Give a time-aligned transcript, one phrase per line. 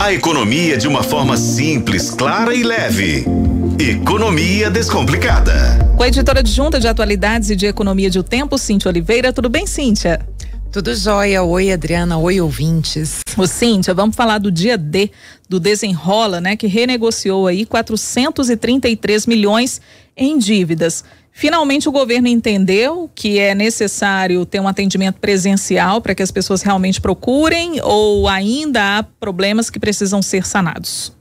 [0.00, 3.26] A economia de uma forma simples, clara e leve.
[3.78, 5.52] Economia Descomplicada.
[5.94, 9.30] Com a editora adjunta de atualidades e de economia de O Tempo, Cíntia Oliveira.
[9.30, 10.26] Tudo bem, Cíntia?
[10.72, 11.42] Tudo jóia.
[11.42, 12.16] Oi, Adriana.
[12.16, 13.20] Oi, ouvintes.
[13.36, 15.10] Ô, Cíntia, vamos falar do dia D
[15.46, 16.56] do Desenrola, né?
[16.56, 19.82] Que renegociou aí 433 milhões
[20.16, 21.04] em dívidas.
[21.32, 26.62] Finalmente o governo entendeu que é necessário ter um atendimento presencial para que as pessoas
[26.62, 31.12] realmente procurem ou ainda há problemas que precisam ser sanados?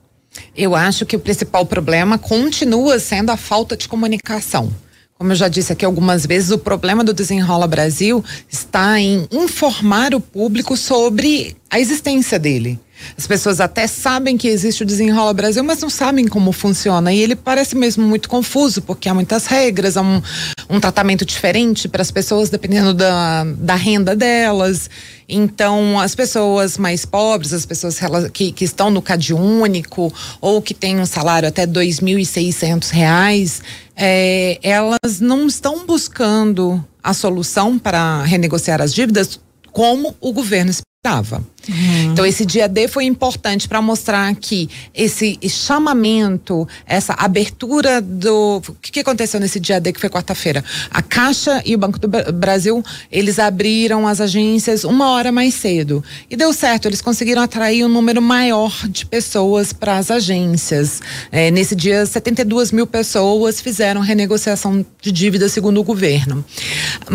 [0.55, 4.73] Eu acho que o principal problema continua sendo a falta de comunicação.
[5.17, 10.15] Como eu já disse aqui algumas vezes, o problema do Desenrola Brasil está em informar
[10.15, 12.79] o público sobre a existência dele.
[13.17, 17.11] As pessoas até sabem que existe o Desenrola Brasil, mas não sabem como funciona.
[17.13, 20.21] E ele parece mesmo muito confuso, porque há muitas regras, há um,
[20.69, 24.89] um tratamento diferente para as pessoas, dependendo da, da renda delas.
[25.27, 27.99] Então, as pessoas mais pobres, as pessoas
[28.33, 33.61] que, que estão no CAD único ou que têm um salário até R$ 2.600,
[33.95, 39.39] é, elas não estão buscando a solução para renegociar as dívidas
[39.71, 41.37] como o governo estava.
[41.69, 42.11] Uhum.
[42.11, 48.73] Então esse dia D foi importante para mostrar que esse chamamento, essa abertura do o
[48.81, 50.61] que, que aconteceu nesse dia D que foi quarta-feira?
[50.91, 56.03] A Caixa e o Banco do Brasil eles abriram as agências uma hora mais cedo
[56.29, 56.87] e deu certo.
[56.89, 61.01] Eles conseguiram atrair um número maior de pessoas para as agências.
[61.31, 66.43] É, nesse dia 72 mil pessoas fizeram renegociação de dívida segundo o governo.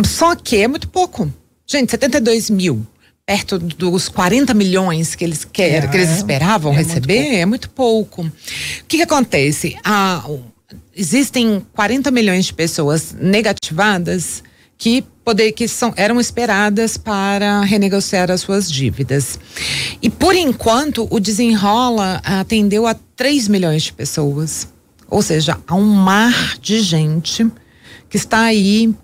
[0.06, 1.30] Só que é muito pouco.
[1.66, 2.86] Gente, 72 mil
[3.26, 7.46] perto dos 40 milhões que eles querem, é, que eles esperavam é receber, muito é
[7.46, 8.22] muito pouco.
[8.22, 8.32] O
[8.86, 9.76] que, que acontece?
[9.82, 10.22] Ah,
[10.94, 14.42] existem 40 milhões de pessoas negativadas
[14.76, 19.38] que poder que são, eram esperadas para renegociar as suas dívidas.
[20.02, 24.68] E por enquanto o desenrola atendeu a 3 milhões de pessoas.
[25.08, 27.46] Ou seja, há um mar de gente
[28.10, 28.94] que está aí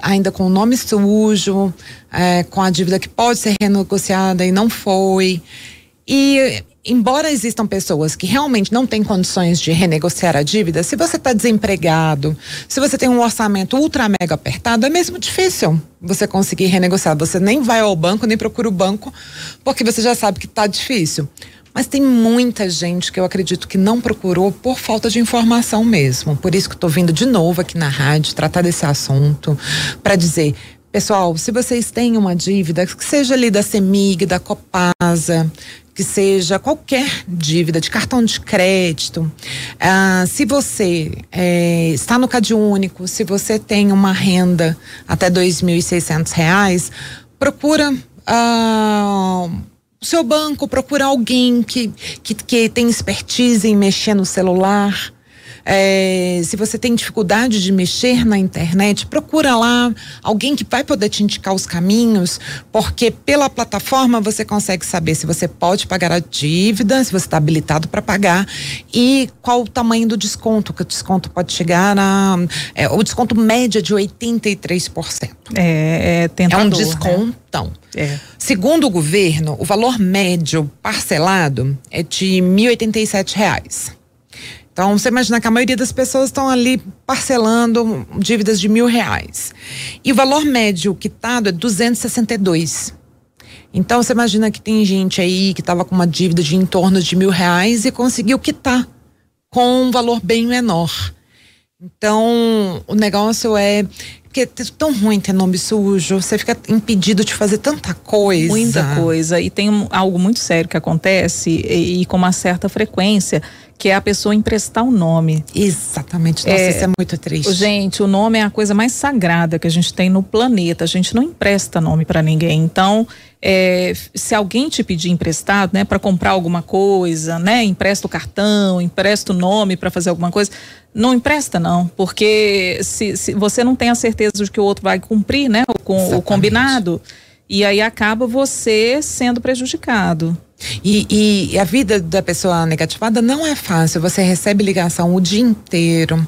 [0.00, 1.72] ainda com o nome sujo,
[2.12, 5.42] é, com a dívida que pode ser renegociada e não foi.
[6.06, 11.16] E embora existam pessoas que realmente não têm condições de renegociar a dívida, se você
[11.16, 12.36] está desempregado,
[12.68, 17.16] se você tem um orçamento ultra mega apertado, é mesmo difícil você conseguir renegociar.
[17.18, 19.12] Você nem vai ao banco, nem procura o banco,
[19.62, 21.28] porque você já sabe que está difícil.
[21.72, 26.36] Mas tem muita gente que eu acredito que não procurou por falta de informação mesmo.
[26.36, 29.56] Por isso que estou vindo de novo aqui na rádio tratar desse assunto
[30.02, 30.54] para dizer,
[30.90, 35.50] pessoal, se vocês têm uma dívida, que seja ali da Semig, da Copasa,
[35.94, 39.30] que seja qualquer dívida de cartão de crédito,
[39.78, 44.76] ah, se você é, está no Cade Único, se você tem uma renda
[45.06, 46.90] até R$ 2.600,
[47.38, 47.94] procura
[48.26, 49.48] ah,
[50.02, 51.88] o seu banco, procura alguém que,
[52.22, 55.12] que, que tem expertise em mexer no celular.
[55.72, 61.08] É, se você tem dificuldade de mexer na internet, procura lá alguém que vai poder
[61.08, 62.40] te indicar os caminhos,
[62.72, 67.36] porque pela plataforma você consegue saber se você pode pagar a dívida, se você está
[67.36, 68.48] habilitado para pagar
[68.92, 72.36] e qual o tamanho do desconto, que o desconto pode chegar a.
[72.74, 75.30] É, o desconto média de 83%.
[75.54, 77.72] É, é tentador, É um descontão.
[77.94, 78.02] Né?
[78.02, 78.20] É.
[78.36, 83.99] Segundo o governo, o valor médio parcelado é de R$ 1.087.
[84.72, 89.52] Então, você imagina que a maioria das pessoas estão ali parcelando dívidas de mil reais.
[90.04, 92.94] E o valor médio quitado é 262.
[93.74, 97.00] Então, você imagina que tem gente aí que estava com uma dívida de em torno
[97.02, 98.88] de mil reais e conseguiu quitar
[99.50, 100.90] com um valor bem menor.
[101.80, 103.84] Então, o negócio é
[104.30, 108.46] porque é tão ruim ter nome sujo, você fica impedido de fazer tanta coisa.
[108.46, 109.40] Muita coisa.
[109.40, 113.42] E tem algo muito sério que acontece e, e com uma certa frequência,
[113.80, 115.42] que é a pessoa emprestar o um nome.
[115.54, 116.46] Exatamente.
[116.46, 117.54] Nossa, é, isso é muito triste.
[117.54, 120.84] Gente, o nome é a coisa mais sagrada que a gente tem no planeta.
[120.84, 122.62] A gente não empresta nome para ninguém.
[122.62, 123.08] Então,
[123.40, 128.82] é, se alguém te pedir emprestado, né, para comprar alguma coisa, né, empresta o cartão,
[128.82, 130.50] empresta o nome para fazer alguma coisa,
[130.92, 134.84] não empresta não, porque se, se, você não tem a certeza de que o outro
[134.84, 137.00] vai cumprir, né, o, o combinado,
[137.48, 140.36] e aí acaba você sendo prejudicado.
[140.84, 144.00] E, e, a vida da pessoa negativada não é fácil.
[144.00, 146.26] Você recebe ligação o dia inteiro.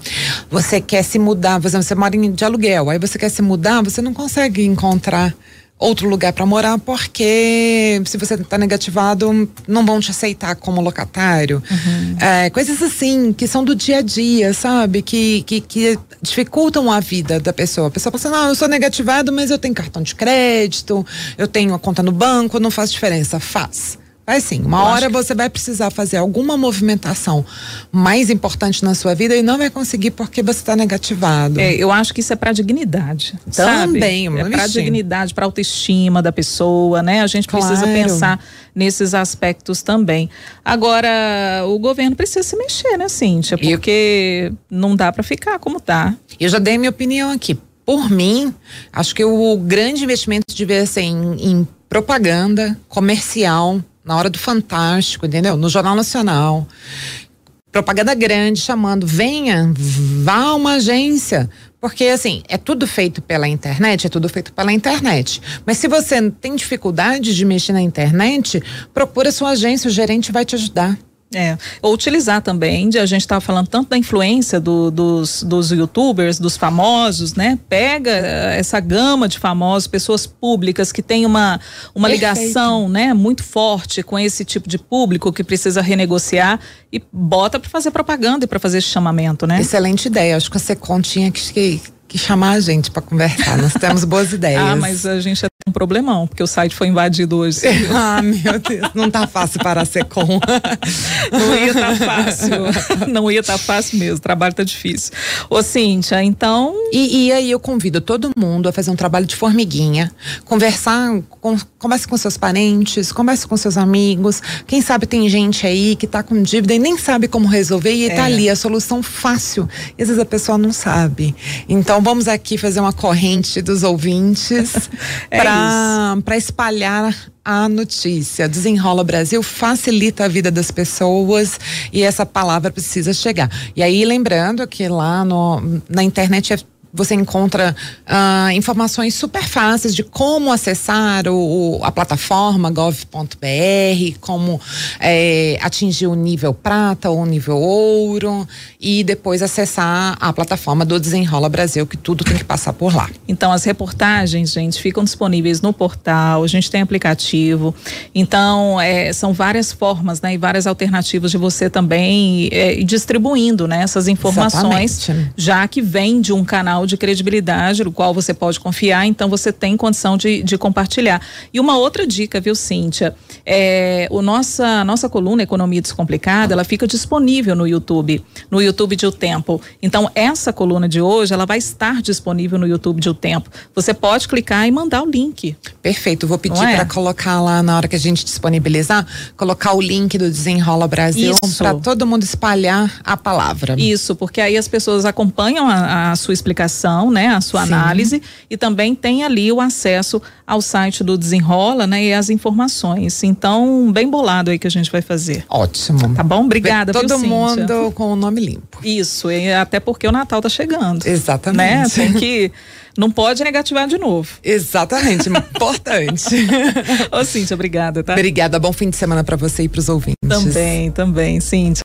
[0.50, 3.82] Você quer se mudar, por exemplo, você mora de aluguel, aí você quer se mudar,
[3.82, 5.34] você não consegue encontrar
[5.78, 11.60] outro lugar para morar, porque se você está negativado, não vão te aceitar como locatário.
[11.68, 12.16] Uhum.
[12.20, 15.02] É, coisas assim, que são do dia a dia, sabe?
[15.02, 17.88] Que, que, que dificultam a vida da pessoa.
[17.88, 21.04] A pessoa fala assim, não, eu sou negativado, mas eu tenho cartão de crédito,
[21.36, 23.40] eu tenho a conta no banco, não faz diferença.
[23.40, 24.62] Faz Vai sim.
[24.62, 27.44] Uma Eu hora acho você vai precisar fazer alguma movimentação
[27.90, 31.58] mais importante na sua vida e não vai conseguir porque você está negativado.
[31.60, 33.34] É, eu acho que isso é para dignidade.
[33.50, 33.94] sabe?
[33.94, 37.20] Também, é uma para dignidade, para autoestima da pessoa, né?
[37.20, 37.92] A gente precisa Claro.
[37.92, 40.30] pensar nesses aspectos também.
[40.64, 41.08] Agora,
[41.66, 43.56] o governo precisa se mexer, né, Cíntia?
[43.60, 46.14] E- Porque não dá para ficar como tá.
[46.38, 47.58] Eu já dei minha opinião aqui.
[47.84, 48.54] Por mim,
[48.92, 55.26] acho que o grande investimento devia ser em, em propaganda comercial, na hora do Fantástico,
[55.26, 55.56] entendeu?
[55.56, 56.66] No Jornal Nacional.
[57.70, 61.48] Propaganda grande chamando, venha, vá a uma agência.
[61.80, 65.40] Porque, assim, é tudo feito pela internet, é tudo feito pela internet.
[65.64, 68.62] Mas se você tem dificuldade de mexer na internet,
[68.92, 70.98] procura sua agência, o gerente vai te ajudar.
[71.34, 75.70] É, ou utilizar também, de, a gente estava falando tanto da influência do- dos, dos
[75.70, 77.58] youtubers, dos famosos, né?
[77.68, 81.58] Pega eh, essa gama de famosos, pessoas públicas que tem uma,
[81.94, 82.34] uma Perfeito.
[82.36, 86.60] ligação né, muito forte com esse tipo de público que precisa renegociar
[86.92, 89.60] e bota para fazer propaganda e para fazer esse chamamento, né?
[89.60, 90.36] Excelente ideia.
[90.36, 93.56] Acho que a Secom tinha que, que, que chamar a gente para conversar.
[93.56, 94.60] Nós temos boas ideias.
[94.62, 97.60] Ah, mas a gente tem um problemão, porque o site foi invadido hoje.
[97.94, 100.40] Ah, meu Deus, não tá fácil para a Secom.
[101.30, 103.08] Não ia estar fácil.
[103.08, 104.16] Não ia estar fácil mesmo.
[104.16, 105.12] O trabalho tá difícil.
[105.48, 106.74] Ô, Cíntia, então.
[106.90, 110.10] E, e aí eu convido todo mundo a fazer um trabalho de formiguinha,
[110.44, 114.40] conversar, com, converse com seus parentes, converse com seus amigos.
[114.66, 118.06] Quem sabe tem gente aí que tá com dívida e nem sabe como resolver e
[118.06, 118.14] É.
[118.14, 119.68] tá ali a solução fácil.
[119.98, 121.34] E às vezes a pessoa não sabe.
[121.68, 124.72] Então vamos aqui fazer uma corrente dos ouvintes
[125.30, 125.38] É
[126.24, 127.14] para espalhar
[127.44, 128.48] a notícia.
[128.48, 131.58] Desenrola Brasil facilita a vida das pessoas
[131.92, 133.50] e essa palavra precisa chegar.
[133.74, 136.58] E aí lembrando que lá no, na internet é
[136.92, 137.74] você encontra
[138.06, 144.60] ah, informações super fáceis de como acessar o, a plataforma gov.br, como
[145.00, 148.46] eh, atingir o nível prata ou o nível ouro
[148.78, 153.08] e depois acessar a plataforma do Desenrola Brasil, que tudo tem que passar por lá.
[153.26, 157.74] Então, as reportagens, gente, ficam disponíveis no portal, a gente tem aplicativo.
[158.14, 160.34] Então, é, são várias formas, né?
[160.34, 163.82] E várias alternativas de você também ir distribuindo, né?
[163.82, 165.32] Essas informações, Exatamente.
[165.36, 169.52] já que vem de um canal de credibilidade, no qual você pode confiar, então você
[169.52, 171.20] tem condição de, de compartilhar.
[171.52, 173.14] E uma outra dica, viu, Cíntia?
[173.44, 179.06] É, o nossa, nossa coluna Economia Descomplicada, ela fica disponível no YouTube, no YouTube de
[179.06, 179.60] O Tempo.
[179.82, 183.50] Então, essa coluna de hoje, ela vai estar disponível no YouTube de O Tempo.
[183.74, 185.56] Você pode clicar e mandar o link.
[185.80, 186.76] Perfeito, vou pedir é?
[186.76, 189.06] para colocar lá na hora que a gente disponibilizar,
[189.36, 193.74] colocar o link do Desenrola Brasil para todo mundo espalhar a palavra.
[193.78, 196.71] Isso, porque aí as pessoas acompanham a, a sua explicação,
[197.10, 197.72] né, a sua Sim.
[197.72, 203.22] análise e também tem ali o acesso ao site do Desenrola, né, e as informações.
[203.22, 205.44] Então, bem bolado aí que a gente vai fazer.
[205.48, 206.14] Ótimo.
[206.14, 206.44] Tá bom?
[206.44, 207.30] Obrigada, Todo viu, Cíntia?
[207.30, 208.78] mundo com o nome limpo.
[208.84, 211.04] Isso, e até porque o Natal tá chegando.
[211.04, 211.12] Né?
[211.12, 211.94] Exatamente.
[211.94, 212.52] Tem que
[212.96, 214.28] não pode negativar de novo.
[214.42, 216.46] Exatamente, importante.
[217.10, 218.12] Ô, Cíntia, obrigada, tá?
[218.12, 220.16] Obrigada, bom fim de semana para você e para os ouvintes.
[220.28, 221.80] Também, também, Cíntia.